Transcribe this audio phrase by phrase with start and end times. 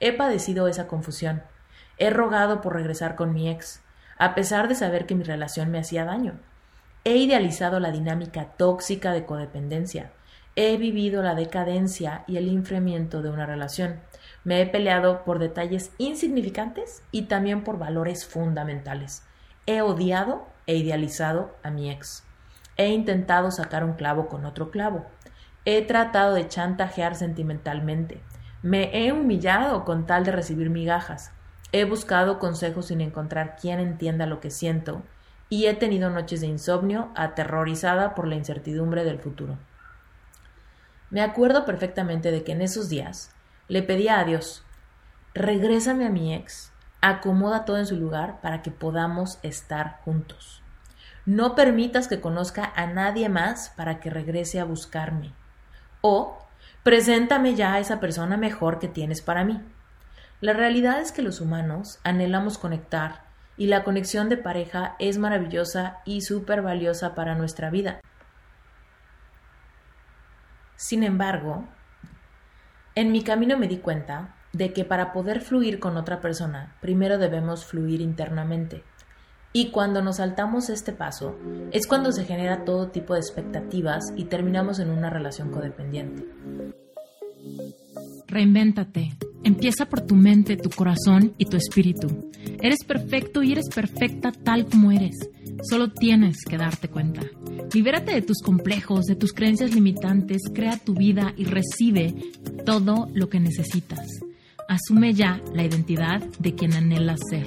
[0.00, 1.42] He padecido esa confusión.
[1.96, 3.82] He rogado por regresar con mi ex,
[4.18, 6.38] a pesar de saber que mi relación me hacía daño.
[7.04, 10.12] He idealizado la dinámica tóxica de codependencia.
[10.56, 14.00] He vivido la decadencia y el enfriamiento de una relación.
[14.44, 19.22] Me he peleado por detalles insignificantes y también por valores fundamentales.
[19.66, 22.24] He odiado e idealizado a mi ex.
[22.76, 25.06] He intentado sacar un clavo con otro clavo.
[25.64, 28.20] He tratado de chantajear sentimentalmente.
[28.62, 31.30] Me he humillado con tal de recibir migajas.
[31.70, 35.02] He buscado consejos sin encontrar quien entienda lo que siento
[35.48, 39.58] y he tenido noches de insomnio aterrorizada por la incertidumbre del futuro.
[41.10, 43.32] Me acuerdo perfectamente de que en esos días
[43.68, 44.64] le pedía a Dios,
[45.34, 50.62] regrésame a mi ex, acomoda todo en su lugar para que podamos estar juntos.
[51.26, 55.32] No permitas que conozca a nadie más para que regrese a buscarme.
[56.00, 56.47] O
[56.82, 59.60] preséntame ya a esa persona mejor que tienes para mí.
[60.40, 63.24] La realidad es que los humanos anhelamos conectar
[63.56, 68.00] y la conexión de pareja es maravillosa y súper valiosa para nuestra vida.
[70.76, 71.64] Sin embargo,
[72.94, 77.18] en mi camino me di cuenta de que para poder fluir con otra persona, primero
[77.18, 78.84] debemos fluir internamente.
[79.52, 81.36] Y cuando nos saltamos este paso,
[81.72, 86.26] es cuando se genera todo tipo de expectativas y terminamos en una relación codependiente.
[88.26, 89.16] Reinvéntate.
[89.42, 92.30] Empieza por tu mente, tu corazón y tu espíritu.
[92.60, 95.16] Eres perfecto y eres perfecta tal como eres.
[95.68, 97.22] Solo tienes que darte cuenta.
[97.72, 102.14] Libérate de tus complejos, de tus creencias limitantes, crea tu vida y recibe
[102.66, 104.06] todo lo que necesitas.
[104.68, 107.46] Asume ya la identidad de quien anhelas ser.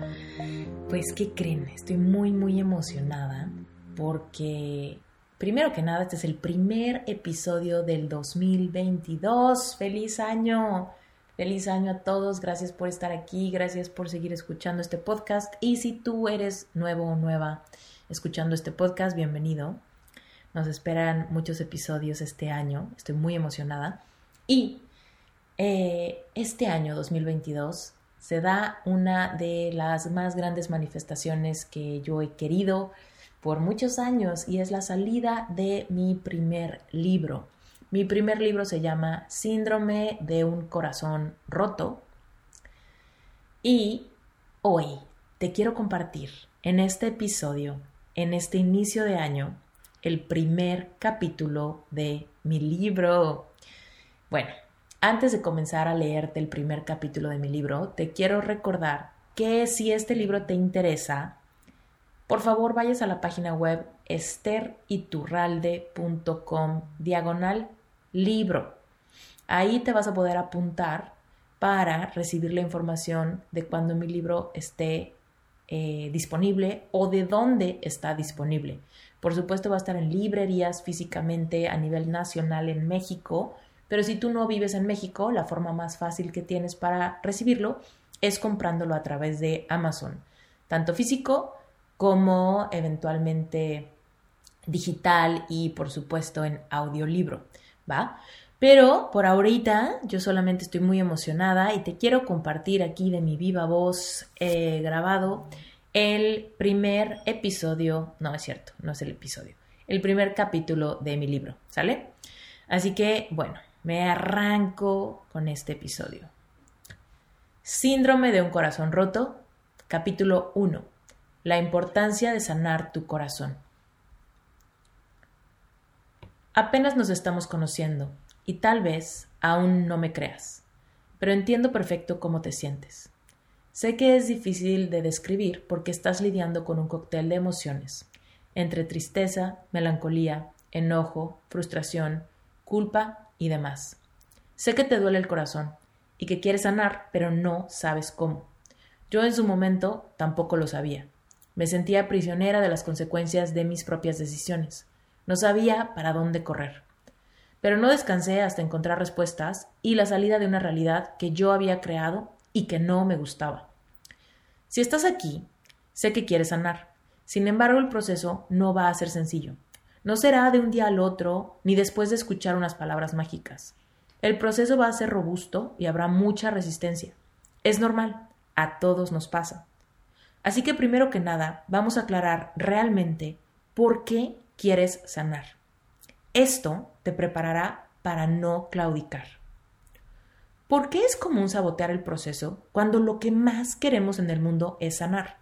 [0.91, 1.69] pues, ¿qué creen?
[1.69, 3.49] Estoy muy, muy emocionada
[3.95, 4.99] porque,
[5.37, 9.77] primero que nada, este es el primer episodio del 2022.
[9.77, 10.89] ¡Feliz año!
[11.37, 15.77] Feliz año a todos, gracias por estar aquí, gracias por seguir escuchando este podcast y
[15.77, 17.63] si tú eres nuevo o nueva
[18.09, 19.77] escuchando este podcast, bienvenido.
[20.53, 24.03] Nos esperan muchos episodios este año, estoy muy emocionada
[24.45, 24.81] y
[25.57, 32.29] eh, este año 2022 se da una de las más grandes manifestaciones que yo he
[32.33, 32.91] querido
[33.41, 37.47] por muchos años y es la salida de mi primer libro.
[37.89, 42.03] Mi primer libro se llama Síndrome de un corazón roto
[43.63, 44.05] y
[44.61, 44.99] hoy
[45.39, 46.29] te quiero compartir
[46.61, 47.81] en este episodio,
[48.13, 49.57] en este inicio de año,
[50.03, 53.47] el primer capítulo de mi libro.
[54.29, 54.51] Bueno,
[55.01, 59.65] antes de comenzar a leerte el primer capítulo de mi libro, te quiero recordar que
[59.65, 61.37] si este libro te interesa,
[62.27, 67.69] por favor vayas a la página web esteriturralde.com diagonal
[68.13, 68.75] libro.
[69.47, 71.13] Ahí te vas a poder apuntar
[71.57, 75.15] para recibir la información de cuando mi libro esté
[75.67, 78.79] eh, disponible o de dónde está disponible.
[79.19, 83.55] Por supuesto va a estar en librerías físicamente a nivel nacional en México
[83.91, 87.81] pero si tú no vives en México, la forma más fácil que tienes para recibirlo
[88.21, 90.23] es comprándolo a través de Amazon,
[90.69, 91.57] tanto físico
[91.97, 93.89] como eventualmente
[94.65, 97.41] digital y por supuesto en audiolibro,
[97.89, 98.21] ¿va?
[98.59, 103.35] Pero por ahorita yo solamente estoy muy emocionada y te quiero compartir aquí de mi
[103.35, 105.47] viva voz eh, grabado
[105.91, 111.27] el primer episodio, no es cierto, no es el episodio, el primer capítulo de mi
[111.27, 112.07] libro, ¿sale?
[112.69, 116.29] Así que, bueno, me arranco con este episodio.
[117.63, 119.39] Síndrome de un corazón roto,
[119.87, 120.83] capítulo 1.
[121.43, 123.57] La importancia de sanar tu corazón.
[126.53, 128.11] Apenas nos estamos conociendo
[128.45, 130.63] y tal vez aún no me creas,
[131.17, 133.09] pero entiendo perfecto cómo te sientes.
[133.71, 138.05] Sé que es difícil de describir porque estás lidiando con un cóctel de emociones,
[138.53, 142.25] entre tristeza, melancolía, enojo, frustración,
[142.65, 143.97] culpa y demás.
[144.55, 145.71] Sé que te duele el corazón
[146.19, 148.45] y que quieres sanar, pero no sabes cómo.
[149.09, 151.07] Yo en su momento tampoco lo sabía.
[151.55, 154.85] Me sentía prisionera de las consecuencias de mis propias decisiones.
[155.25, 156.83] No sabía para dónde correr.
[157.61, 161.81] Pero no descansé hasta encontrar respuestas y la salida de una realidad que yo había
[161.81, 163.69] creado y que no me gustaba.
[164.67, 165.47] Si estás aquí,
[165.93, 166.91] sé que quieres sanar.
[167.25, 169.55] Sin embargo, el proceso no va a ser sencillo.
[170.03, 173.75] No será de un día al otro, ni después de escuchar unas palabras mágicas.
[174.21, 177.13] El proceso va a ser robusto y habrá mucha resistencia.
[177.63, 179.65] Es normal, a todos nos pasa.
[180.43, 183.37] Así que primero que nada, vamos a aclarar realmente
[183.73, 185.45] por qué quieres sanar.
[186.33, 189.27] Esto te preparará para no claudicar.
[190.67, 194.77] ¿Por qué es común sabotear el proceso cuando lo que más queremos en el mundo
[194.79, 195.37] es sanar?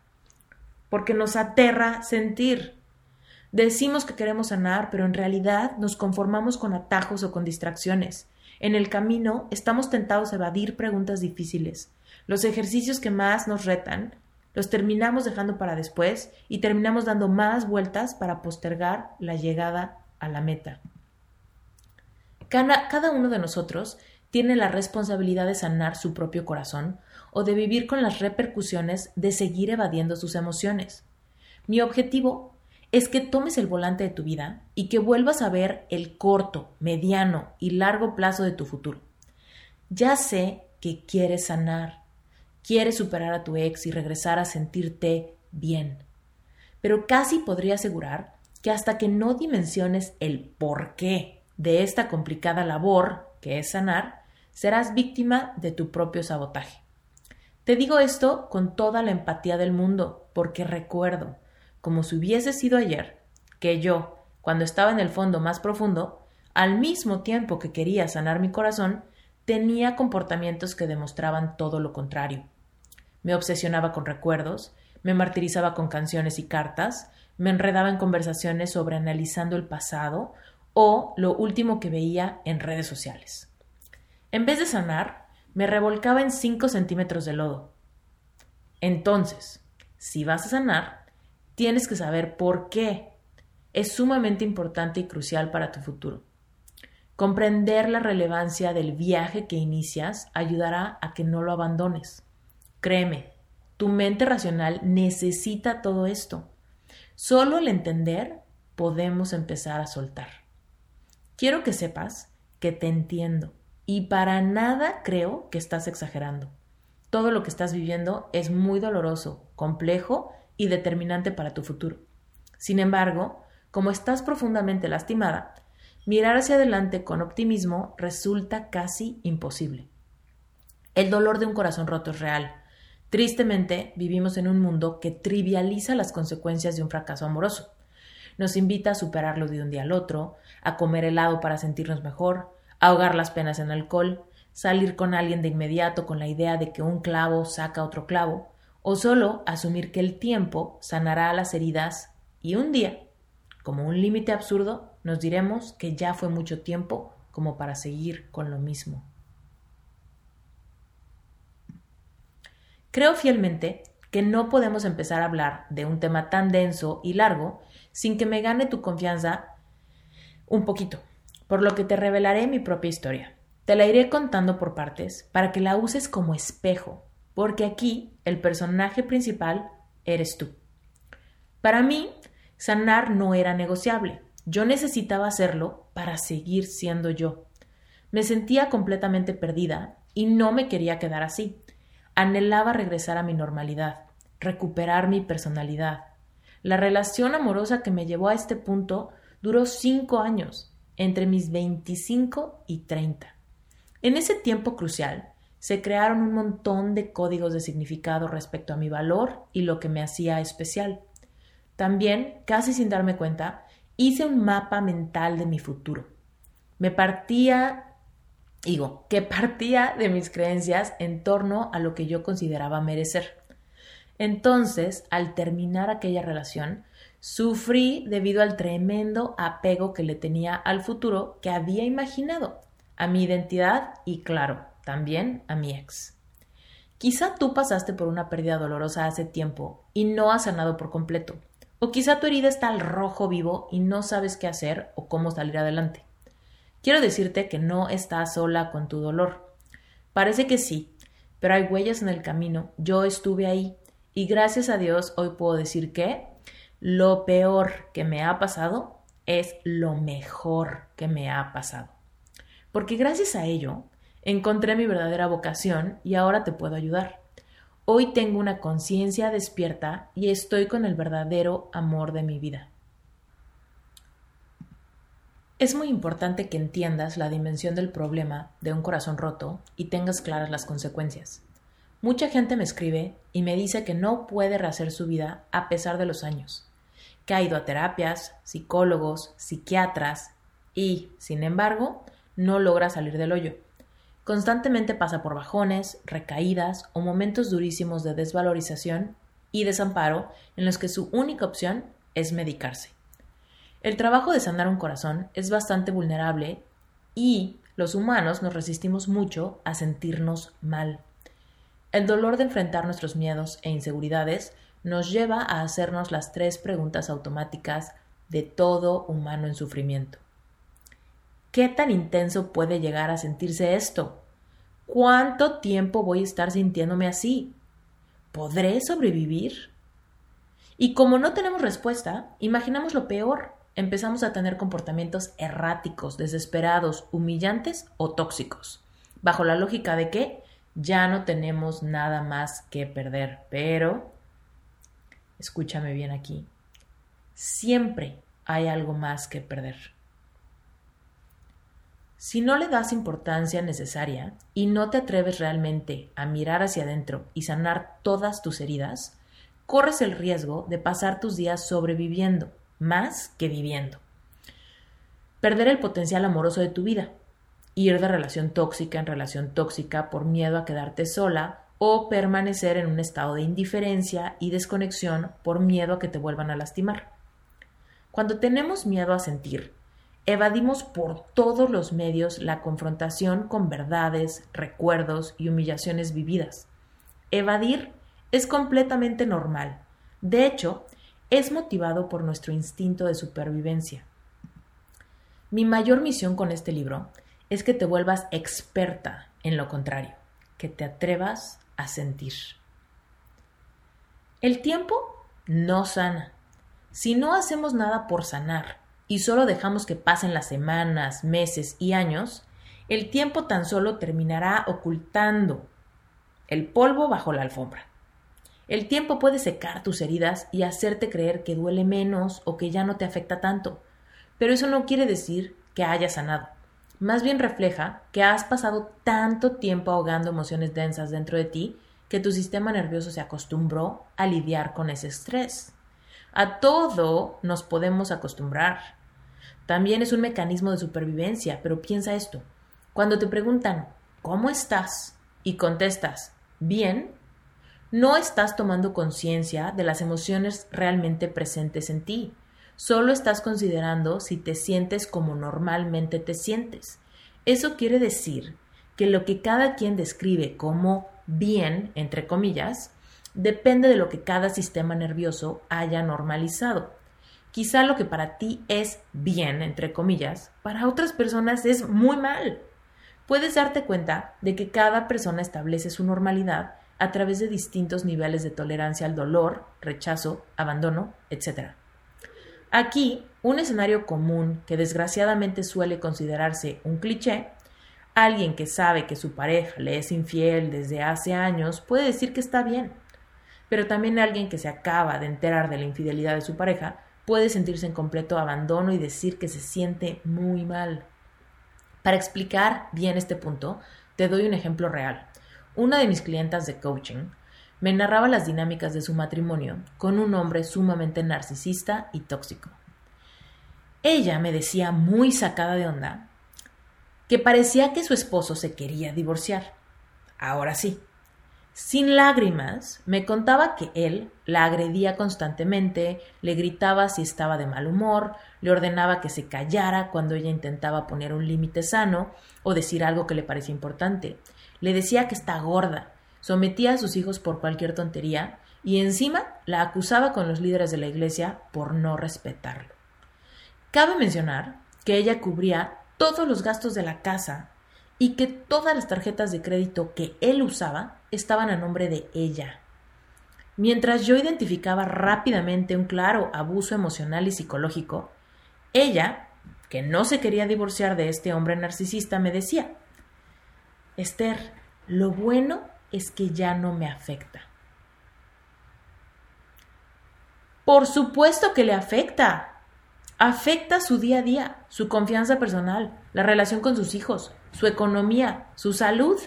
[0.90, 2.79] Porque nos aterra sentir,
[3.52, 8.28] Decimos que queremos sanar, pero en realidad nos conformamos con atajos o con distracciones.
[8.60, 11.92] En el camino estamos tentados a evadir preguntas difíciles.
[12.28, 14.14] Los ejercicios que más nos retan
[14.54, 20.28] los terminamos dejando para después y terminamos dando más vueltas para postergar la llegada a
[20.28, 20.82] la meta.
[22.50, 24.00] Cada, uno de nosotros
[24.32, 27.00] tiene la responsabilidad de sanar su propio corazón
[27.32, 31.06] o de vivir con las repercusiones de seguir evadiendo sus emociones.
[31.68, 32.56] Mi objetivo
[32.92, 36.76] es que tomes el volante de tu vida y que vuelvas a ver el corto,
[36.80, 39.00] mediano y largo plazo de tu futuro.
[39.90, 42.04] Ya sé que quieres sanar,
[42.64, 46.04] quieres superar a tu ex y regresar a sentirte bien,
[46.82, 53.30] pero casi podría asegurar que hasta que no dimensiones el porqué de esta complicada labor
[53.42, 56.82] que es sanar, serás víctima de tu propio sabotaje.
[57.64, 61.38] Te digo esto con toda la empatía del mundo, porque recuerdo,
[61.82, 63.20] como si hubiese sido ayer,
[63.60, 68.40] que yo, cuando estaba en el fondo más profundo, al mismo tiempo que quería sanar
[68.40, 69.04] mi corazón,
[69.46, 72.46] tenía comportamientos que demostraban todo lo contrario.
[73.24, 78.96] Me obsesionaba con recuerdos, me martirizaba con canciones y cartas, me enredaba en conversaciones sobre
[78.96, 80.34] analizando el pasado
[80.74, 83.52] o lo último que veía en redes sociales.
[84.32, 87.74] En vez de sanar, me revolcaba en cinco centímetros de lodo.
[88.82, 89.66] Entonces,
[89.98, 91.06] si vas a sanar,
[91.60, 93.10] tienes que saber por qué.
[93.74, 96.24] Es sumamente importante y crucial para tu futuro.
[97.18, 102.24] Comprender la relevancia del viaje que inicias ayudará a que no lo abandones.
[102.80, 103.34] Créeme,
[103.76, 106.48] tu mente racional necesita todo esto.
[107.16, 108.40] Solo al entender
[108.78, 110.30] podemos empezar a soltar.
[111.36, 113.54] Quiero que sepas que te entiendo
[113.86, 116.50] y para nada creo que estás exagerando.
[117.10, 122.02] Todo lo que estás viviendo es muy doloroso, complejo y determinante para tu futuro.
[122.58, 125.56] Sin embargo, como estás profundamente lastimada,
[126.06, 129.88] mirar hacia adelante con optimismo resulta casi imposible.
[130.96, 132.52] El dolor de un corazón roto es real.
[133.10, 137.72] Tristemente, vivimos en un mundo que trivializa las consecuencias de un fracaso amoroso.
[138.38, 142.54] Nos invita a superarlo de un día al otro, a comer helado para sentirnos mejor,
[142.82, 146.74] a ahogar las penas en alcohol, salir con alguien de inmediato con la idea de
[146.74, 152.12] que un clavo saca otro clavo, o solo asumir que el tiempo sanará las heridas
[152.42, 153.04] y un día,
[153.64, 158.50] como un límite absurdo, nos diremos que ya fue mucho tiempo como para seguir con
[158.50, 159.04] lo mismo.
[162.92, 167.62] Creo fielmente que no podemos empezar a hablar de un tema tan denso y largo
[167.92, 169.56] sin que me gane tu confianza
[170.48, 171.00] un poquito,
[171.48, 173.36] por lo que te revelaré mi propia historia.
[173.66, 177.09] Te la iré contando por partes para que la uses como espejo
[177.40, 179.70] porque aquí el personaje principal
[180.04, 180.50] eres tú.
[181.62, 182.10] Para mí,
[182.58, 184.20] sanar no era negociable.
[184.46, 187.46] Yo necesitaba hacerlo para seguir siendo yo.
[188.12, 191.64] Me sentía completamente perdida y no me quería quedar así.
[192.14, 194.02] Anhelaba regresar a mi normalidad,
[194.42, 196.08] recuperar mi personalidad.
[196.62, 199.12] La relación amorosa que me llevó a este punto
[199.42, 203.34] duró cinco años, entre mis 25 y 30.
[204.02, 208.90] En ese tiempo crucial, se crearon un montón de códigos de significado respecto a mi
[208.90, 211.02] valor y lo que me hacía especial.
[211.76, 213.66] También, casi sin darme cuenta,
[213.98, 216.08] hice un mapa mental de mi futuro.
[216.78, 217.96] Me partía,
[218.64, 223.38] digo, que partía de mis creencias en torno a lo que yo consideraba merecer.
[224.18, 226.84] Entonces, al terminar aquella relación,
[227.20, 232.62] sufrí debido al tremendo apego que le tenía al futuro que había imaginado,
[232.96, 236.18] a mi identidad y, claro, también a mi ex.
[236.98, 241.36] Quizá tú pasaste por una pérdida dolorosa hace tiempo y no has sanado por completo.
[241.78, 245.30] O quizá tu herida está al rojo vivo y no sabes qué hacer o cómo
[245.30, 246.04] salir adelante.
[246.82, 249.54] Quiero decirte que no estás sola con tu dolor.
[250.12, 250.92] Parece que sí,
[251.40, 252.72] pero hay huellas en el camino.
[252.78, 253.78] Yo estuve ahí
[254.16, 256.26] y gracias a Dios hoy puedo decir que
[256.80, 261.90] lo peor que me ha pasado es lo mejor que me ha pasado.
[262.72, 263.84] Porque gracias a ello
[264.24, 267.22] Encontré mi verdadera vocación y ahora te puedo ayudar.
[267.86, 272.70] Hoy tengo una conciencia despierta y estoy con el verdadero amor de mi vida.
[275.58, 280.22] Es muy importante que entiendas la dimensión del problema de un corazón roto y tengas
[280.22, 281.42] claras las consecuencias.
[282.02, 285.98] Mucha gente me escribe y me dice que no puede rehacer su vida a pesar
[285.98, 286.66] de los años,
[287.26, 290.32] que ha ido a terapias, psicólogos, psiquiatras
[290.74, 292.06] y, sin embargo,
[292.38, 293.56] no logra salir del hoyo.
[294.30, 299.16] Constantemente pasa por bajones, recaídas o momentos durísimos de desvalorización
[299.52, 301.84] y desamparo en los que su única opción
[302.14, 302.92] es medicarse.
[303.82, 306.62] El trabajo de sanar un corazón es bastante vulnerable
[307.16, 311.00] y los humanos nos resistimos mucho a sentirnos mal.
[311.92, 317.10] El dolor de enfrentar nuestros miedos e inseguridades nos lleva a hacernos las tres preguntas
[317.10, 317.96] automáticas
[318.28, 320.20] de todo humano en sufrimiento.
[321.52, 324.22] ¿Qué tan intenso puede llegar a sentirse esto?
[324.86, 327.54] ¿Cuánto tiempo voy a estar sintiéndome así?
[328.32, 329.70] ¿Podré sobrevivir?
[330.78, 337.86] Y como no tenemos respuesta, imaginamos lo peor empezamos a tener comportamientos erráticos, desesperados, humillantes
[337.98, 338.82] o tóxicos,
[339.22, 340.44] bajo la lógica de que
[340.76, 343.40] ya no tenemos nada más que perder.
[343.50, 344.12] Pero,
[345.40, 346.46] escúchame bien aquí,
[347.36, 349.92] siempre hay algo más que perder.
[352.20, 357.24] Si no le das importancia necesaria y no te atreves realmente a mirar hacia adentro
[357.34, 359.18] y sanar todas tus heridas,
[359.66, 364.00] corres el riesgo de pasar tus días sobreviviendo, más que viviendo.
[365.40, 367.14] Perder el potencial amoroso de tu vida.
[367.74, 372.88] Ir de relación tóxica en relación tóxica por miedo a quedarte sola o permanecer en
[372.88, 377.14] un estado de indiferencia y desconexión por miedo a que te vuelvan a lastimar.
[378.12, 379.79] Cuando tenemos miedo a sentir,
[380.26, 386.68] evadimos por todos los medios la confrontación con verdades, recuerdos y humillaciones vividas.
[387.32, 387.92] Evadir
[388.32, 389.82] es completamente normal.
[390.22, 390.86] De hecho,
[391.30, 394.06] es motivado por nuestro instinto de supervivencia.
[395.52, 397.10] Mi mayor misión con este libro
[397.50, 400.16] es que te vuelvas experta en lo contrario,
[400.58, 402.34] que te atrevas a sentir.
[404.42, 404.96] El tiempo
[405.48, 406.34] no sana.
[406.92, 408.79] Si no hacemos nada por sanar
[409.10, 412.44] y solo dejamos que pasen las semanas, meses y años,
[412.88, 415.66] el tiempo tan solo terminará ocultando
[416.48, 417.88] el polvo bajo la alfombra.
[418.68, 422.84] El tiempo puede secar tus heridas y hacerte creer que duele menos o que ya
[422.84, 423.82] no te afecta tanto,
[424.38, 426.48] pero eso no quiere decir que hayas sanado.
[427.00, 432.20] Más bien refleja que has pasado tanto tiempo ahogando emociones densas dentro de ti que
[432.20, 435.74] tu sistema nervioso se acostumbró a lidiar con ese estrés.
[436.32, 438.99] A todo nos podemos acostumbrar.
[439.70, 442.42] También es un mecanismo de supervivencia, pero piensa esto.
[442.92, 443.90] Cuando te preguntan
[444.24, 445.16] ¿cómo estás?
[445.44, 447.12] y contestas bien,
[447.92, 452.34] no estás tomando conciencia de las emociones realmente presentes en ti.
[452.78, 456.98] Solo estás considerando si te sientes como normalmente te sientes.
[457.46, 458.56] Eso quiere decir
[458.96, 462.90] que lo que cada quien describe como bien, entre comillas,
[463.36, 466.98] depende de lo que cada sistema nervioso haya normalizado.
[467.52, 472.62] Quizá lo que para ti es bien, entre comillas, para otras personas es muy mal.
[473.26, 478.44] Puedes darte cuenta de que cada persona establece su normalidad a través de distintos niveles
[478.44, 481.72] de tolerancia al dolor, rechazo, abandono, etc.
[482.72, 487.48] Aquí, un escenario común que desgraciadamente suele considerarse un cliché,
[488.14, 492.42] alguien que sabe que su pareja le es infiel desde hace años puede decir que
[492.42, 492.92] está bien,
[493.70, 497.00] pero también alguien que se acaba de enterar de la infidelidad de su pareja
[497.30, 501.06] puede sentirse en completo abandono y decir que se siente muy mal.
[502.02, 503.80] Para explicar bien este punto,
[504.16, 505.28] te doy un ejemplo real.
[505.76, 507.30] Una de mis clientas de coaching
[507.82, 512.72] me narraba las dinámicas de su matrimonio con un hombre sumamente narcisista y tóxico.
[514.02, 516.30] Ella me decía muy sacada de onda
[517.28, 519.76] que parecía que su esposo se quería divorciar.
[520.40, 521.00] Ahora sí,
[521.74, 527.88] sin lágrimas, me contaba que él la agredía constantemente, le gritaba si estaba de mal
[527.88, 532.32] humor, le ordenaba que se callara cuando ella intentaba poner un límite sano
[532.64, 534.38] o decir algo que le parecía importante,
[534.82, 536.12] le decía que está gorda,
[536.42, 540.98] sometía a sus hijos por cualquier tontería y encima la acusaba con los líderes de
[540.98, 542.94] la iglesia por no respetarlo.
[543.92, 547.70] Cabe mencionar que ella cubría todos los gastos de la casa
[548.20, 552.82] y que todas las tarjetas de crédito que él usaba estaban a nombre de ella.
[553.78, 558.30] Mientras yo identificaba rápidamente un claro abuso emocional y psicológico,
[558.92, 559.48] ella,
[559.90, 562.92] que no se quería divorciar de este hombre narcisista, me decía,
[564.18, 564.74] Esther,
[565.08, 567.62] lo bueno es que ya no me afecta.
[570.84, 572.82] Por supuesto que le afecta.
[573.38, 578.68] Afecta su día a día, su confianza personal, la relación con sus hijos, su economía,
[578.76, 579.40] su salud.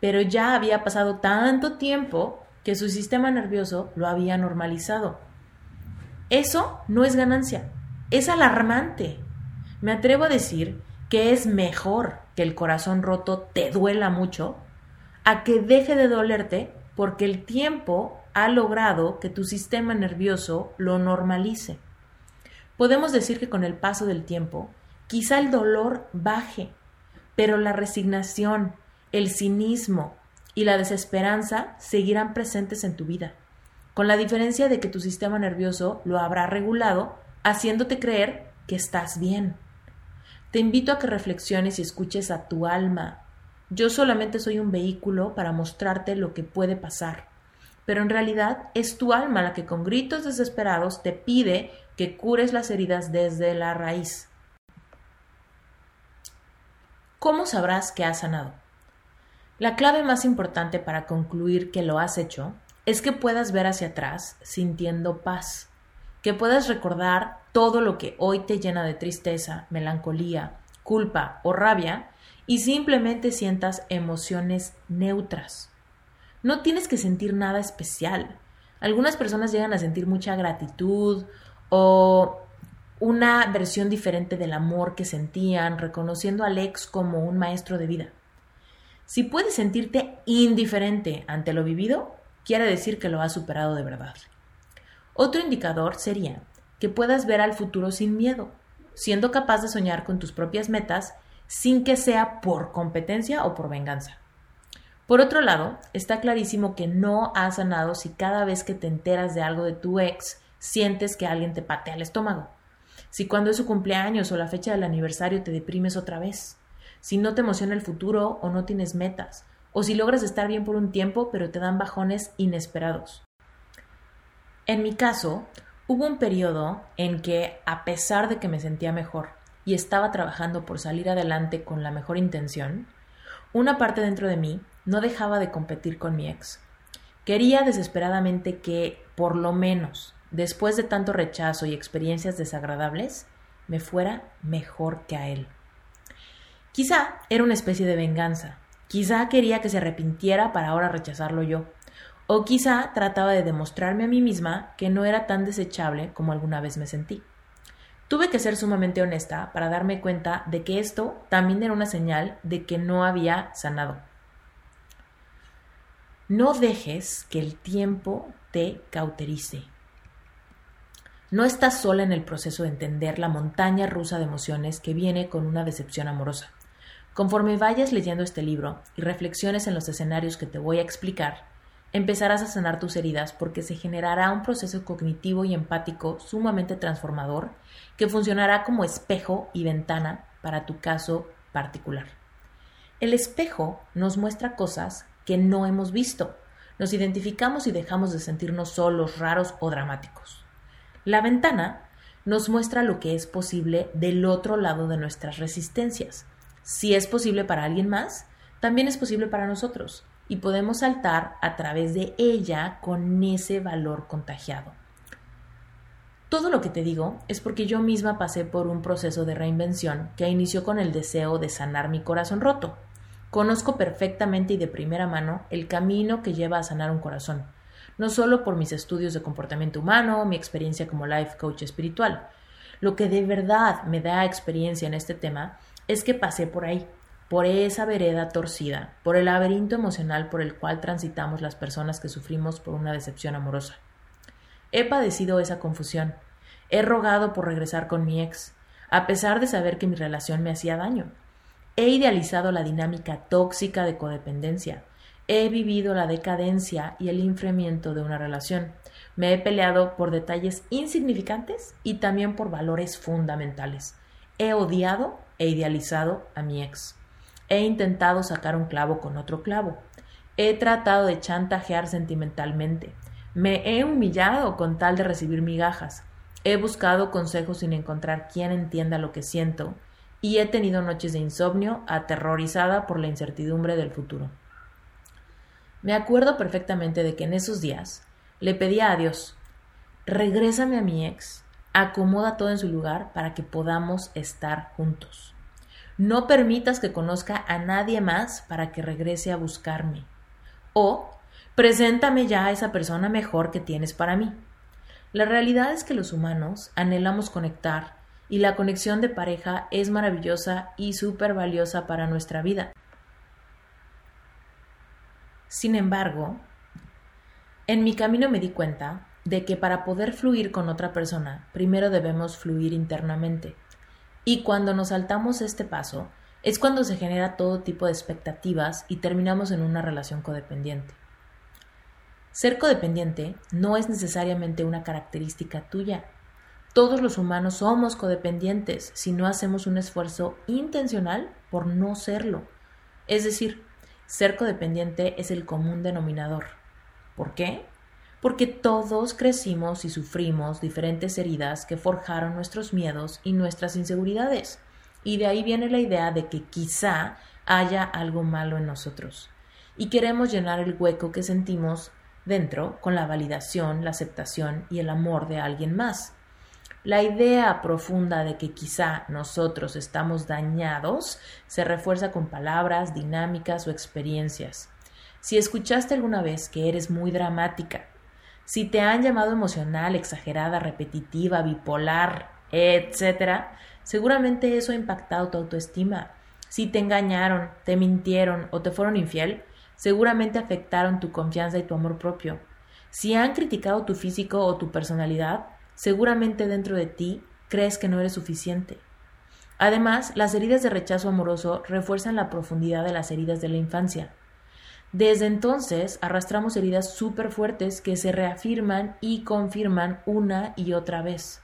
[0.00, 5.18] Pero ya había pasado tanto tiempo que su sistema nervioso lo había normalizado.
[6.30, 7.70] Eso no es ganancia,
[8.10, 9.20] es alarmante.
[9.80, 14.56] Me atrevo a decir que es mejor que el corazón roto te duela mucho
[15.24, 20.98] a que deje de dolerte porque el tiempo ha logrado que tu sistema nervioso lo
[20.98, 21.78] normalice.
[22.76, 24.70] Podemos decir que con el paso del tiempo,
[25.06, 26.72] quizá el dolor baje,
[27.36, 28.74] pero la resignación,
[29.12, 30.16] el cinismo
[30.54, 33.34] y la desesperanza seguirán presentes en tu vida,
[33.94, 39.18] con la diferencia de que tu sistema nervioso lo habrá regulado, haciéndote creer que estás
[39.18, 39.56] bien.
[40.50, 43.24] Te invito a que reflexiones y escuches a tu alma.
[43.70, 47.34] Yo solamente soy un vehículo para mostrarte lo que puede pasar
[47.86, 52.52] pero en realidad es tu alma la que con gritos desesperados te pide que cures
[52.52, 54.28] las heridas desde la raíz.
[57.24, 58.52] ¿Cómo sabrás que has sanado?
[59.58, 62.52] La clave más importante para concluir que lo has hecho
[62.84, 65.70] es que puedas ver hacia atrás sintiendo paz,
[66.20, 72.10] que puedas recordar todo lo que hoy te llena de tristeza, melancolía, culpa o rabia
[72.46, 75.70] y simplemente sientas emociones neutras.
[76.42, 78.38] No tienes que sentir nada especial.
[78.80, 81.24] Algunas personas llegan a sentir mucha gratitud
[81.70, 82.43] o
[83.00, 88.08] una versión diferente del amor que sentían, reconociendo al ex como un maestro de vida.
[89.06, 94.14] Si puedes sentirte indiferente ante lo vivido, quiere decir que lo has superado de verdad.
[95.14, 96.42] Otro indicador sería
[96.80, 98.50] que puedas ver al futuro sin miedo,
[98.94, 101.14] siendo capaz de soñar con tus propias metas
[101.46, 104.18] sin que sea por competencia o por venganza.
[105.06, 109.34] Por otro lado, está clarísimo que no has sanado si cada vez que te enteras
[109.34, 112.48] de algo de tu ex sientes que alguien te patea el estómago.
[113.14, 116.56] Si cuando es su cumpleaños o la fecha del aniversario te deprimes otra vez.
[116.98, 119.46] Si no te emociona el futuro o no tienes metas.
[119.72, 123.22] O si logras estar bien por un tiempo pero te dan bajones inesperados.
[124.66, 125.46] En mi caso,
[125.86, 129.28] hubo un periodo en que, a pesar de que me sentía mejor
[129.64, 132.88] y estaba trabajando por salir adelante con la mejor intención,
[133.52, 136.58] una parte dentro de mí no dejaba de competir con mi ex.
[137.24, 143.26] Quería desesperadamente que, por lo menos, después de tanto rechazo y experiencias desagradables,
[143.68, 145.46] me fuera mejor que a él.
[146.72, 151.66] Quizá era una especie de venganza, quizá quería que se arrepintiera para ahora rechazarlo yo,
[152.26, 156.60] o quizá trataba de demostrarme a mí misma que no era tan desechable como alguna
[156.60, 157.22] vez me sentí.
[158.08, 162.38] Tuve que ser sumamente honesta para darme cuenta de que esto también era una señal
[162.42, 163.98] de que no había sanado.
[166.26, 169.62] No dejes que el tiempo te cauterice.
[171.34, 175.28] No estás sola en el proceso de entender la montaña rusa de emociones que viene
[175.28, 176.52] con una decepción amorosa.
[177.12, 181.48] Conforme vayas leyendo este libro y reflexiones en los escenarios que te voy a explicar,
[181.92, 187.50] empezarás a sanar tus heridas porque se generará un proceso cognitivo y empático sumamente transformador
[187.96, 192.06] que funcionará como espejo y ventana para tu caso particular.
[193.00, 196.36] El espejo nos muestra cosas que no hemos visto.
[196.78, 200.43] Nos identificamos y dejamos de sentirnos solos, raros o dramáticos.
[201.04, 201.82] La ventana
[202.24, 206.24] nos muestra lo que es posible del otro lado de nuestras resistencias.
[206.62, 208.26] Si es posible para alguien más,
[208.60, 214.06] también es posible para nosotros y podemos saltar a través de ella con ese valor
[214.06, 214.72] contagiado.
[216.30, 220.08] Todo lo que te digo es porque yo misma pasé por un proceso de reinvención
[220.16, 222.78] que inició con el deseo de sanar mi corazón roto.
[223.30, 227.44] Conozco perfectamente y de primera mano el camino que lleva a sanar un corazón,
[227.98, 232.28] no solo por mis estudios de comportamiento humano, mi experiencia como life coach espiritual.
[232.80, 236.86] Lo que de verdad me da experiencia en este tema es que pasé por ahí,
[237.28, 242.08] por esa vereda torcida, por el laberinto emocional por el cual transitamos las personas que
[242.08, 243.74] sufrimos por una decepción amorosa.
[244.72, 246.14] He padecido esa confusión,
[246.70, 248.52] he rogado por regresar con mi ex,
[248.90, 251.12] a pesar de saber que mi relación me hacía daño.
[251.76, 254.84] He idealizado la dinámica tóxica de codependencia.
[255.26, 258.72] He vivido la decadencia y el enfriamiento de una relación.
[259.16, 263.94] Me he peleado por detalles insignificantes y también por valores fundamentales.
[264.36, 266.96] He odiado e idealizado a mi ex.
[267.48, 269.78] He intentado sacar un clavo con otro clavo.
[270.36, 272.92] He tratado de chantajear sentimentalmente.
[273.32, 276.02] Me he humillado con tal de recibir migajas.
[276.44, 279.74] He buscado consejos sin encontrar quien entienda lo que siento
[280.20, 284.28] y he tenido noches de insomnio aterrorizada por la incertidumbre del futuro.
[285.84, 288.02] Me acuerdo perfectamente de que en esos días
[288.40, 289.36] le pedía a Dios,
[290.06, 291.44] regrésame a mi ex,
[291.74, 295.34] acomoda todo en su lugar para que podamos estar juntos.
[295.98, 300.06] No permitas que conozca a nadie más para que regrese a buscarme.
[300.72, 301.10] O
[301.54, 304.32] preséntame ya a esa persona mejor que tienes para mí.
[305.12, 307.98] La realidad es que los humanos anhelamos conectar
[308.30, 312.72] y la conexión de pareja es maravillosa y súper valiosa para nuestra vida.
[315.54, 316.40] Sin embargo,
[317.68, 321.90] en mi camino me di cuenta de que para poder fluir con otra persona, primero
[321.90, 323.54] debemos fluir internamente.
[324.24, 326.08] Y cuando nos saltamos este paso,
[326.42, 330.92] es cuando se genera todo tipo de expectativas y terminamos en una relación codependiente.
[332.32, 336.04] Ser codependiente no es necesariamente una característica tuya.
[336.72, 342.42] Todos los humanos somos codependientes si no hacemos un esfuerzo intencional por no serlo.
[343.06, 343.63] Es decir,
[344.06, 346.46] ser codependiente es el común denominador.
[347.16, 347.64] ¿Por qué?
[348.20, 354.58] Porque todos crecimos y sufrimos diferentes heridas que forjaron nuestros miedos y nuestras inseguridades.
[355.04, 359.30] Y de ahí viene la idea de que quizá haya algo malo en nosotros.
[359.76, 361.90] Y queremos llenar el hueco que sentimos
[362.24, 366.14] dentro con la validación, la aceptación y el amor de alguien más.
[366.84, 373.70] La idea profunda de que quizá nosotros estamos dañados se refuerza con palabras, dinámicas o
[373.70, 374.68] experiencias.
[375.20, 377.86] Si escuchaste alguna vez que eres muy dramática,
[378.44, 383.46] si te han llamado emocional, exagerada, repetitiva, bipolar, etc.,
[383.82, 386.10] seguramente eso ha impactado tu autoestima.
[386.50, 389.42] Si te engañaron, te mintieron o te fueron infiel,
[389.74, 392.40] seguramente afectaron tu confianza y tu amor propio.
[392.90, 398.00] Si han criticado tu físico o tu personalidad, seguramente dentro de ti crees que no
[398.00, 398.78] eres suficiente.
[399.58, 404.12] Además, las heridas de rechazo amoroso refuerzan la profundidad de las heridas de la infancia.
[404.92, 411.40] Desde entonces arrastramos heridas súper fuertes que se reafirman y confirman una y otra vez.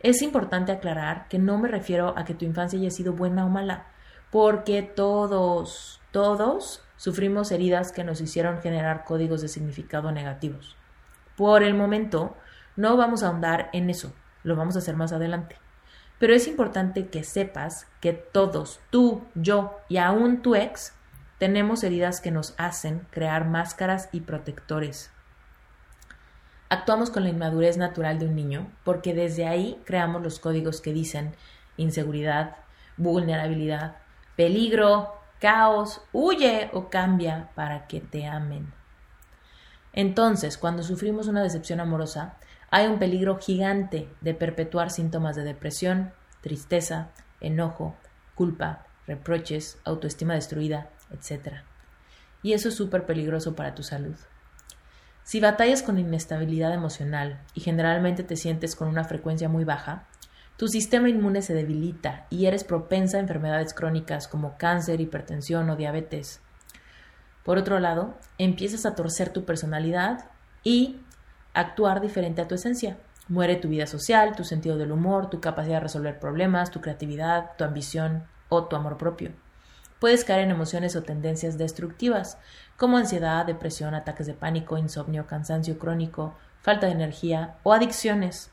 [0.00, 3.48] Es importante aclarar que no me refiero a que tu infancia haya sido buena o
[3.48, 3.86] mala,
[4.30, 10.76] porque todos, todos sufrimos heridas que nos hicieron generar códigos de significado negativos.
[11.36, 12.36] Por el momento,
[12.78, 14.12] no vamos a ahondar en eso,
[14.44, 15.56] lo vamos a hacer más adelante.
[16.20, 20.94] Pero es importante que sepas que todos, tú, yo y aún tu ex,
[21.38, 25.10] tenemos heridas que nos hacen crear máscaras y protectores.
[26.68, 30.92] Actuamos con la inmadurez natural de un niño porque desde ahí creamos los códigos que
[30.92, 31.34] dicen
[31.76, 32.58] inseguridad,
[32.96, 33.96] vulnerabilidad,
[34.36, 38.72] peligro, caos, huye o cambia para que te amen.
[39.92, 42.36] Entonces, cuando sufrimos una decepción amorosa,
[42.70, 47.96] hay un peligro gigante de perpetuar síntomas de depresión, tristeza, enojo,
[48.34, 51.62] culpa, reproches, autoestima destruida, etc.
[52.42, 54.16] Y eso es súper peligroso para tu salud.
[55.24, 60.06] Si batallas con inestabilidad emocional y generalmente te sientes con una frecuencia muy baja,
[60.56, 65.76] tu sistema inmune se debilita y eres propensa a enfermedades crónicas como cáncer, hipertensión o
[65.76, 66.40] diabetes.
[67.44, 70.30] Por otro lado, empiezas a torcer tu personalidad
[70.64, 71.00] y
[71.54, 72.96] actuar diferente a tu esencia.
[73.28, 77.50] Muere tu vida social, tu sentido del humor, tu capacidad de resolver problemas, tu creatividad,
[77.56, 79.32] tu ambición o tu amor propio.
[80.00, 82.38] Puedes caer en emociones o tendencias destructivas,
[82.76, 88.50] como ansiedad, depresión, ataques de pánico, insomnio, cansancio crónico, falta de energía o adicciones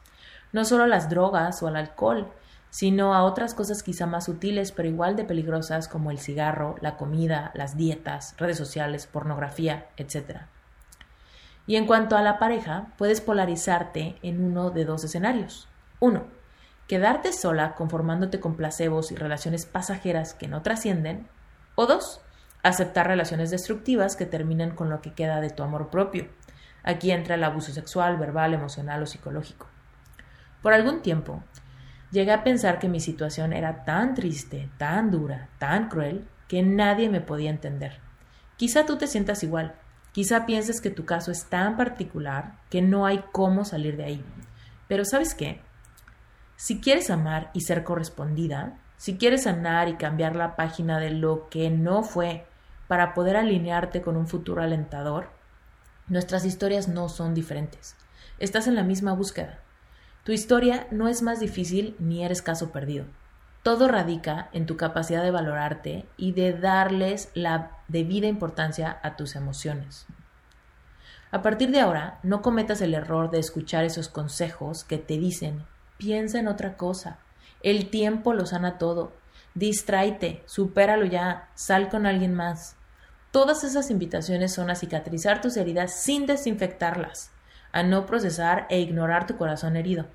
[0.55, 2.31] no solo a las drogas o al alcohol,
[2.69, 6.95] sino a otras cosas quizá más sutiles pero igual de peligrosas como el cigarro, la
[6.95, 10.43] comida, las dietas, redes sociales, pornografía, etc.
[11.67, 15.67] Y en cuanto a la pareja, puedes polarizarte en uno de dos escenarios.
[15.99, 16.25] Uno,
[16.87, 21.27] quedarte sola conformándote con placebos y relaciones pasajeras que no trascienden.
[21.75, 22.21] O dos,
[22.61, 26.27] aceptar relaciones destructivas que terminan con lo que queda de tu amor propio.
[26.83, 29.67] Aquí entra el abuso sexual, verbal, emocional o psicológico.
[30.61, 31.43] Por algún tiempo,
[32.11, 37.09] llegué a pensar que mi situación era tan triste, tan dura, tan cruel, que nadie
[37.09, 37.99] me podía entender.
[38.57, 39.75] Quizá tú te sientas igual,
[40.15, 44.25] quizá pienses que tu caso es tan particular que no hay cómo salir de ahí.
[44.87, 45.59] Pero ¿sabes qué?
[46.55, 51.49] Si quieres amar y ser correspondida, si quieres sanar y cambiar la página de lo
[51.49, 52.45] que no fue
[52.87, 55.31] para poder alinearte con un futuro alentador,
[56.07, 57.97] nuestras historias no son diferentes.
[58.39, 59.59] Estás en la misma búsqueda.
[60.23, 63.03] Tu historia no es más difícil ni eres caso perdido.
[63.63, 69.35] Todo radica en tu capacidad de valorarte y de darles la debida importancia a tus
[69.35, 70.05] emociones.
[71.31, 75.63] A partir de ahora, no cometas el error de escuchar esos consejos que te dicen
[75.97, 77.19] piensa en otra cosa,
[77.61, 79.13] el tiempo lo sana todo,
[79.53, 82.75] distráete, supéralo ya, sal con alguien más.
[83.31, 87.31] Todas esas invitaciones son a cicatrizar tus heridas sin desinfectarlas,
[87.71, 90.05] a no procesar e ignorar tu corazón herido.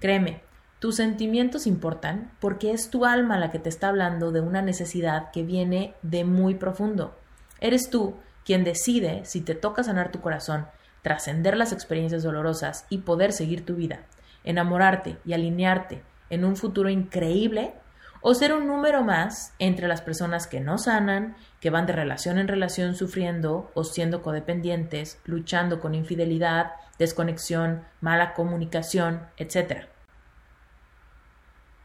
[0.00, 0.42] Créeme,
[0.80, 5.30] tus sentimientos importan porque es tu alma la que te está hablando de una necesidad
[5.30, 7.16] que viene de muy profundo.
[7.60, 8.16] Eres tú
[8.46, 10.66] quien decide si te toca sanar tu corazón,
[11.02, 14.00] trascender las experiencias dolorosas y poder seguir tu vida,
[14.42, 17.74] enamorarte y alinearte en un futuro increíble
[18.22, 22.38] o ser un número más entre las personas que no sanan, que van de relación
[22.38, 29.86] en relación sufriendo o siendo codependientes, luchando con infidelidad, desconexión, mala comunicación, etc.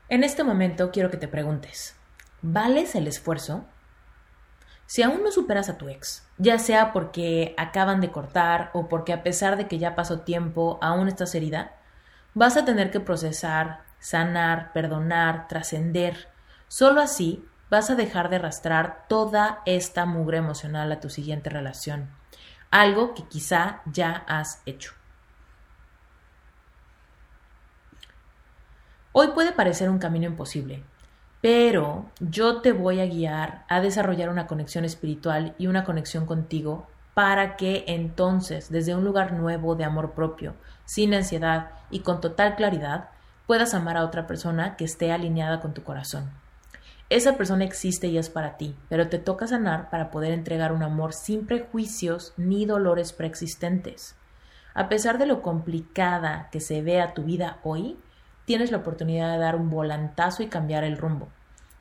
[0.08, 1.96] En este momento quiero que te preguntes,
[2.44, 3.66] ¿vales el esfuerzo?
[4.86, 9.14] Si aún no superas a tu ex, ya sea porque acaban de cortar o porque
[9.14, 11.72] a pesar de que ya pasó tiempo aún estás herida,
[12.36, 16.28] vas a tener que procesar, sanar, perdonar, trascender.
[16.68, 22.12] Solo así vas a dejar de arrastrar toda esta mugre emocional a tu siguiente relación,
[22.70, 24.94] algo que quizá ya has hecho.
[29.18, 30.84] Hoy puede parecer un camino imposible,
[31.40, 36.86] pero yo te voy a guiar a desarrollar una conexión espiritual y una conexión contigo
[37.14, 42.58] para que entonces, desde un lugar nuevo de amor propio, sin ansiedad y con total
[42.58, 43.08] claridad,
[43.48, 46.30] puedas amar a otra persona que esté alineada con tu corazón.
[47.10, 50.84] Esa persona existe y es para ti, pero te toca sanar para poder entregar un
[50.84, 54.18] amor sin prejuicios ni dolores preexistentes.
[54.74, 57.98] A pesar de lo complicada que se vea tu vida hoy,
[58.46, 61.28] tienes la oportunidad de dar un volantazo y cambiar el rumbo.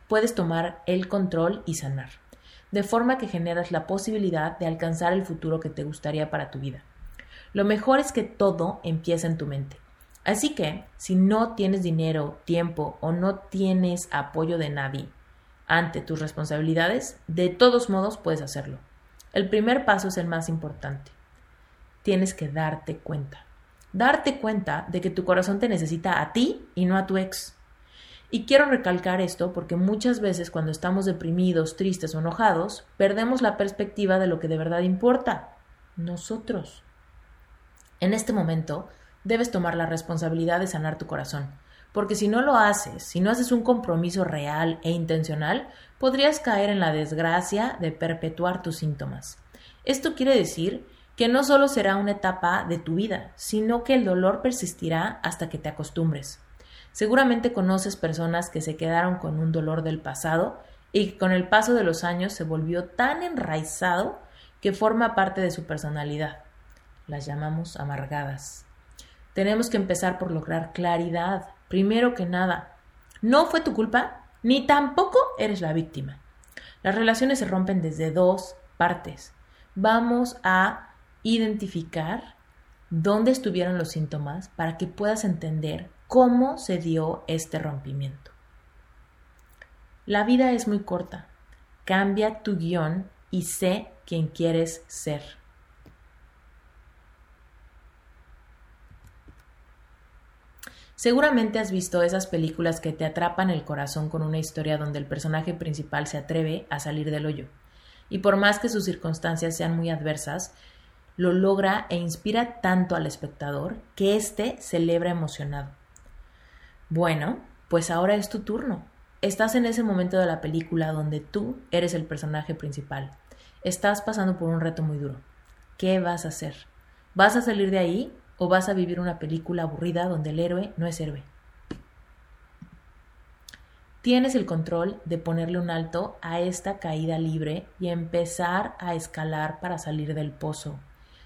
[0.08, 2.10] Puedes tomar el control y sanar,
[2.72, 6.58] de forma que generas la posibilidad de alcanzar el futuro que te gustaría para tu
[6.58, 6.82] vida.
[7.52, 9.76] Lo mejor es que todo empieza en tu mente.
[10.24, 15.08] Así que, si no tienes dinero, tiempo o no tienes apoyo de nadie
[15.66, 18.78] ante tus responsabilidades, de todos modos puedes hacerlo.
[19.32, 21.10] El primer paso es el más importante.
[22.02, 23.43] Tienes que darte cuenta
[23.94, 27.56] darte cuenta de que tu corazón te necesita a ti y no a tu ex.
[28.30, 33.56] Y quiero recalcar esto porque muchas veces cuando estamos deprimidos, tristes o enojados, perdemos la
[33.56, 35.56] perspectiva de lo que de verdad importa,
[35.96, 36.82] nosotros.
[38.00, 38.88] En este momento,
[39.22, 41.52] debes tomar la responsabilidad de sanar tu corazón,
[41.92, 46.70] porque si no lo haces, si no haces un compromiso real e intencional, podrías caer
[46.70, 49.38] en la desgracia de perpetuar tus síntomas.
[49.84, 50.84] Esto quiere decir
[51.16, 55.48] que no solo será una etapa de tu vida, sino que el dolor persistirá hasta
[55.48, 56.40] que te acostumbres.
[56.92, 61.48] Seguramente conoces personas que se quedaron con un dolor del pasado y que con el
[61.48, 64.20] paso de los años se volvió tan enraizado
[64.60, 66.38] que forma parte de su personalidad.
[67.06, 68.64] Las llamamos amargadas.
[69.34, 71.48] Tenemos que empezar por lograr claridad.
[71.68, 72.76] Primero que nada,
[73.20, 76.18] no fue tu culpa, ni tampoco eres la víctima.
[76.82, 79.32] Las relaciones se rompen desde dos partes.
[79.74, 80.93] Vamos a
[81.24, 82.36] identificar
[82.90, 88.30] dónde estuvieron los síntomas para que puedas entender cómo se dio este rompimiento.
[90.06, 91.26] La vida es muy corta.
[91.84, 95.22] Cambia tu guion y sé quién quieres ser.
[100.94, 105.06] Seguramente has visto esas películas que te atrapan el corazón con una historia donde el
[105.06, 107.48] personaje principal se atreve a salir del hoyo.
[108.08, 110.54] Y por más que sus circunstancias sean muy adversas,
[111.16, 115.70] lo logra e inspira tanto al espectador que éste celebra emocionado.
[116.88, 118.84] Bueno, pues ahora es tu turno.
[119.22, 123.12] Estás en ese momento de la película donde tú eres el personaje principal.
[123.62, 125.16] Estás pasando por un reto muy duro.
[125.78, 126.66] ¿Qué vas a hacer?
[127.14, 130.72] ¿Vas a salir de ahí o vas a vivir una película aburrida donde el héroe
[130.76, 131.22] no es héroe?
[134.02, 139.60] Tienes el control de ponerle un alto a esta caída libre y empezar a escalar
[139.60, 140.78] para salir del pozo.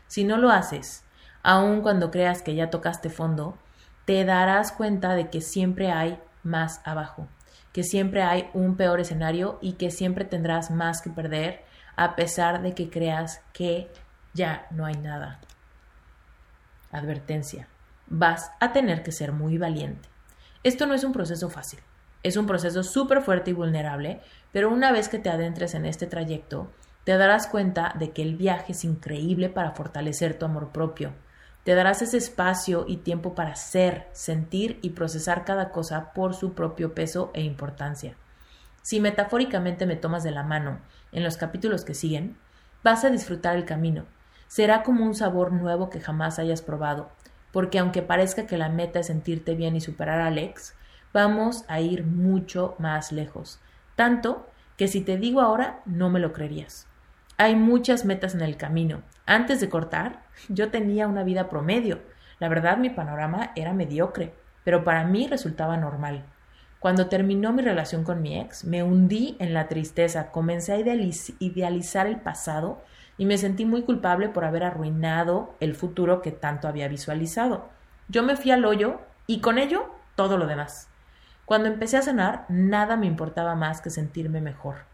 [0.08, 1.04] Si no lo haces,
[1.42, 3.56] aun cuando creas que ya tocaste fondo,
[4.04, 7.28] te darás cuenta de que siempre hay más abajo,
[7.72, 12.62] que siempre hay un peor escenario y que siempre tendrás más que perder a pesar
[12.62, 13.90] de que creas que
[14.32, 15.40] ya no hay nada.
[16.90, 17.68] Advertencia.
[18.06, 20.08] Vas a tener que ser muy valiente.
[20.62, 21.80] Esto no es un proceso fácil.
[22.22, 24.20] Es un proceso súper fuerte y vulnerable,
[24.52, 26.72] pero una vez que te adentres en este trayecto,
[27.08, 31.14] te darás cuenta de que el viaje es increíble para fortalecer tu amor propio.
[31.64, 36.52] Te darás ese espacio y tiempo para ser, sentir y procesar cada cosa por su
[36.52, 38.14] propio peso e importancia.
[38.82, 42.36] Si metafóricamente me tomas de la mano en los capítulos que siguen,
[42.84, 44.04] vas a disfrutar el camino.
[44.46, 47.08] Será como un sabor nuevo que jamás hayas probado,
[47.52, 50.74] porque aunque parezca que la meta es sentirte bien y superar a Alex,
[51.14, 53.60] vamos a ir mucho más lejos.
[53.96, 56.87] Tanto que si te digo ahora, no me lo creerías.
[57.40, 59.02] Hay muchas metas en el camino.
[59.24, 62.00] Antes de cortar, yo tenía una vida promedio.
[62.40, 66.24] La verdad, mi panorama era mediocre, pero para mí resultaba normal.
[66.80, 72.08] Cuando terminó mi relación con mi ex, me hundí en la tristeza, comencé a idealizar
[72.08, 72.82] el pasado
[73.16, 77.68] y me sentí muy culpable por haber arruinado el futuro que tanto había visualizado.
[78.08, 80.88] Yo me fui al hoyo y con ello todo lo demás.
[81.44, 84.87] Cuando empecé a cenar, nada me importaba más que sentirme mejor.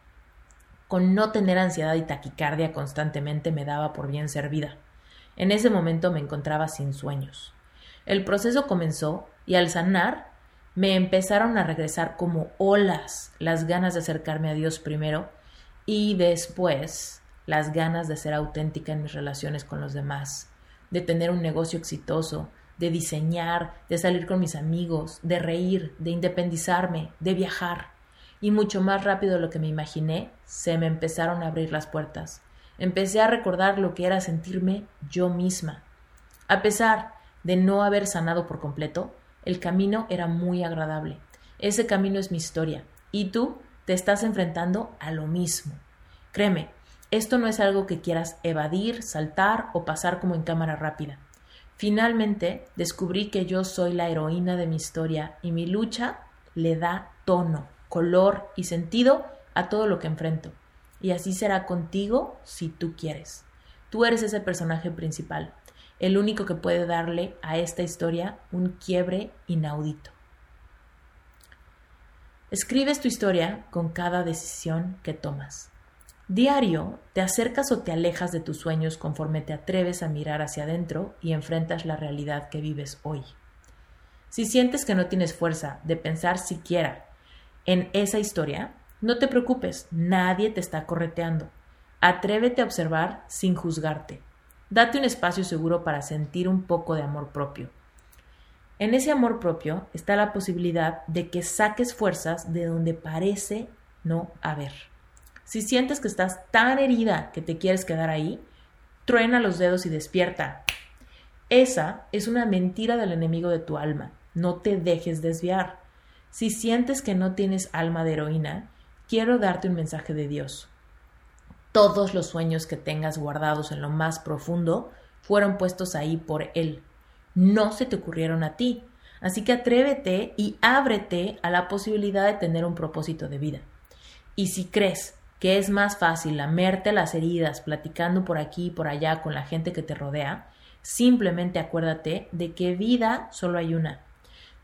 [0.88, 4.76] Con no tener ansiedad y taquicardia constantemente me daba por bien servida.
[5.36, 7.52] En ese momento me encontraba sin sueños.
[8.06, 10.28] El proceso comenzó y al sanar
[10.74, 15.30] me empezaron a regresar como olas las ganas de acercarme a Dios primero
[15.86, 20.50] y después las ganas de ser auténtica en mis relaciones con los demás,
[20.90, 26.10] de tener un negocio exitoso, de diseñar, de salir con mis amigos, de reír, de
[26.10, 27.93] independizarme, de viajar.
[28.44, 31.86] Y mucho más rápido de lo que me imaginé, se me empezaron a abrir las
[31.86, 32.42] puertas.
[32.76, 35.82] Empecé a recordar lo que era sentirme yo misma.
[36.46, 39.14] A pesar de no haber sanado por completo,
[39.46, 41.16] el camino era muy agradable.
[41.58, 42.84] Ese camino es mi historia.
[43.12, 45.72] Y tú te estás enfrentando a lo mismo.
[46.30, 46.68] Créeme,
[47.10, 51.18] esto no es algo que quieras evadir, saltar o pasar como en cámara rápida.
[51.78, 56.18] Finalmente descubrí que yo soy la heroína de mi historia y mi lucha
[56.54, 60.50] le da tono, color y sentido a todo lo que enfrento.
[61.00, 63.44] Y así será contigo si tú quieres.
[63.90, 65.54] Tú eres ese personaje principal
[66.00, 70.10] el único que puede darle a esta historia un quiebre inaudito.
[72.50, 75.70] Escribes tu historia con cada decisión que tomas.
[76.26, 80.64] Diario te acercas o te alejas de tus sueños conforme te atreves a mirar hacia
[80.64, 83.22] adentro y enfrentas la realidad que vives hoy.
[84.30, 87.06] Si sientes que no tienes fuerza de pensar siquiera
[87.66, 91.50] en esa historia, no te preocupes, nadie te está correteando.
[92.00, 94.20] Atrévete a observar sin juzgarte.
[94.70, 97.70] Date un espacio seguro para sentir un poco de amor propio.
[98.78, 103.68] En ese amor propio está la posibilidad de que saques fuerzas de donde parece
[104.02, 104.72] no haber.
[105.44, 108.42] Si sientes que estás tan herida que te quieres quedar ahí,
[109.04, 110.64] truena los dedos y despierta.
[111.50, 114.12] Esa es una mentira del enemigo de tu alma.
[114.34, 115.83] No te dejes desviar.
[116.34, 118.68] Si sientes que no tienes alma de heroína,
[119.08, 120.66] quiero darte un mensaje de Dios.
[121.70, 126.82] Todos los sueños que tengas guardados en lo más profundo fueron puestos ahí por Él.
[127.36, 128.82] No se te ocurrieron a ti.
[129.20, 133.60] Así que atrévete y ábrete a la posibilidad de tener un propósito de vida.
[134.34, 138.88] Y si crees que es más fácil lamerte las heridas platicando por aquí y por
[138.88, 140.50] allá con la gente que te rodea,
[140.82, 144.03] simplemente acuérdate de que vida solo hay una.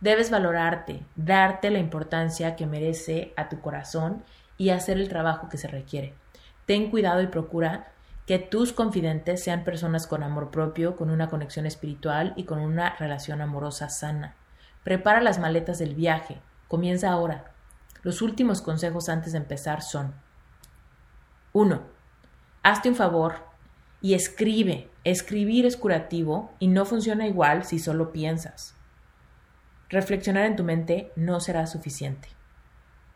[0.01, 4.25] Debes valorarte, darte la importancia que merece a tu corazón
[4.57, 6.15] y hacer el trabajo que se requiere.
[6.65, 7.93] Ten cuidado y procura
[8.27, 12.97] que tus confidentes sean personas con amor propio, con una conexión espiritual y con una
[12.97, 14.37] relación amorosa sana.
[14.85, 16.41] Prepara las maletas del viaje.
[16.69, 17.53] Comienza ahora.
[18.03, 20.15] Los últimos consejos antes de empezar son
[21.53, 21.83] 1.
[22.63, 23.35] Hazte un favor
[24.01, 24.89] y escribe.
[25.05, 28.80] Escribir es curativo y no funciona igual si solo piensas.
[29.91, 32.29] Reflexionar en tu mente no será suficiente.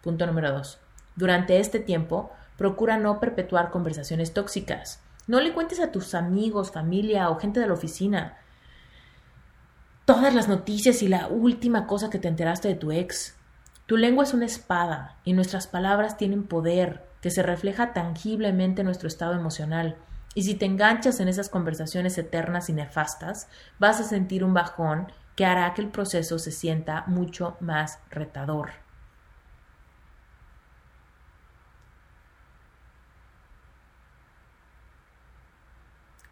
[0.02, 0.78] Punto número 2.
[1.16, 5.02] Durante este tiempo, Procura no perpetuar conversaciones tóxicas.
[5.26, 8.38] No le cuentes a tus amigos, familia o gente de la oficina
[10.04, 13.34] todas las noticias y la última cosa que te enteraste de tu ex.
[13.86, 18.86] Tu lengua es una espada y nuestras palabras tienen poder que se refleja tangiblemente en
[18.86, 19.96] nuestro estado emocional.
[20.34, 25.10] Y si te enganchas en esas conversaciones eternas y nefastas, vas a sentir un bajón
[25.36, 28.70] que hará que el proceso se sienta mucho más retador.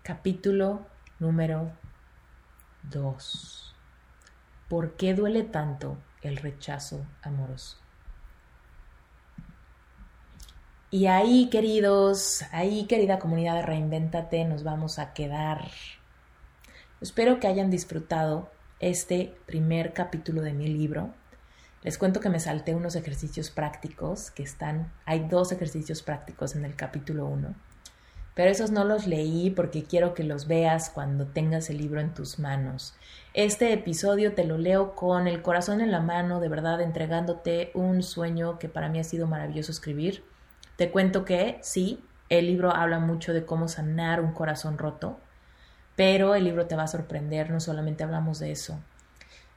[0.03, 0.87] Capítulo
[1.19, 1.73] número
[2.85, 3.75] 2.
[4.69, 7.79] ¿Por qué duele tanto el rechazo amoroso?
[10.91, 15.71] Y ahí, queridos, ahí, querida comunidad de Reinvéntate, nos vamos a quedar.
[17.01, 18.51] Espero que hayan disfrutado
[18.83, 21.15] este primer capítulo de mi libro.
[21.83, 26.67] Les cuento que me salté unos ejercicios prácticos que están, hay dos ejercicios prácticos en
[26.67, 27.55] el capítulo 1
[28.35, 32.15] pero esos no los leí porque quiero que los veas cuando tengas el libro en
[32.15, 32.95] tus manos.
[33.35, 38.03] Este episodio te lo leo con el corazón en la mano, de verdad entregándote un
[38.03, 40.25] sueño que para mí ha sido maravilloso escribir.
[40.77, 45.21] Te cuento que sí, el libro habla mucho de cómo sanar un corazón roto,
[45.97, 48.79] pero el libro te va a sorprender, no solamente hablamos de eso.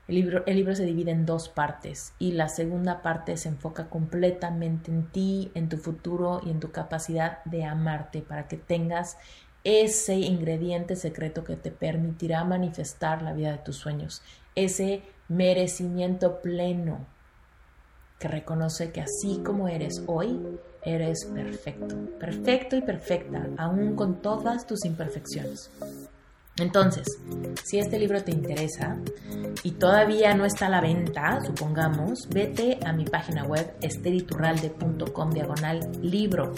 [0.08, 3.90] El libro, el libro se divide en dos partes y la segunda parte se enfoca
[3.90, 9.18] completamente en ti, en tu futuro y en tu capacidad de amarte para que tengas
[9.64, 14.22] ese ingrediente secreto que te permitirá manifestar la vida de tus sueños,
[14.54, 17.00] ese merecimiento pleno
[18.20, 20.40] que reconoce que así como eres hoy,
[20.84, 25.72] eres perfecto, perfecto y perfecta, aún con todas tus imperfecciones.
[26.58, 27.20] Entonces,
[27.64, 28.97] si este libro te interesa
[29.64, 35.80] y todavía no está a la venta, supongamos, vete a mi página web esteriturralde.com diagonal
[36.01, 36.53] libro.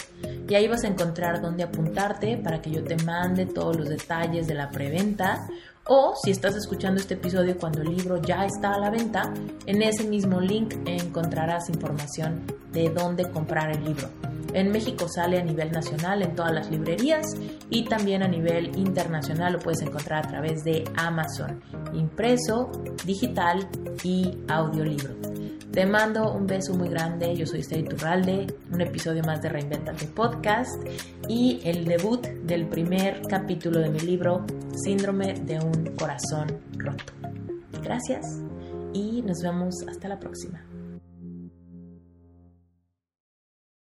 [0.48, 4.48] Y ahí vas a encontrar dónde apuntarte para que yo te mande todos los detalles
[4.48, 5.48] de la preventa
[5.90, 9.34] o si estás escuchando este episodio cuando el libro ya está a la venta,
[9.66, 14.10] en ese mismo link encontrarás información de dónde comprar el libro.
[14.54, 17.26] En México sale a nivel nacional en todas las librerías
[17.70, 21.62] y también a nivel internacional lo puedes encontrar a través de Amazon,
[21.94, 22.72] impreso,
[23.06, 23.68] digital
[24.04, 25.37] y audiolibro.
[25.78, 30.08] Te mando un beso muy grande, yo soy Esther Turralde, un episodio más de Reinventate
[30.08, 30.82] Podcast
[31.30, 36.48] y el debut del primer capítulo de mi libro Síndrome de un corazón
[36.78, 37.14] roto.
[37.84, 38.42] Gracias
[38.92, 40.66] y nos vemos hasta la próxima.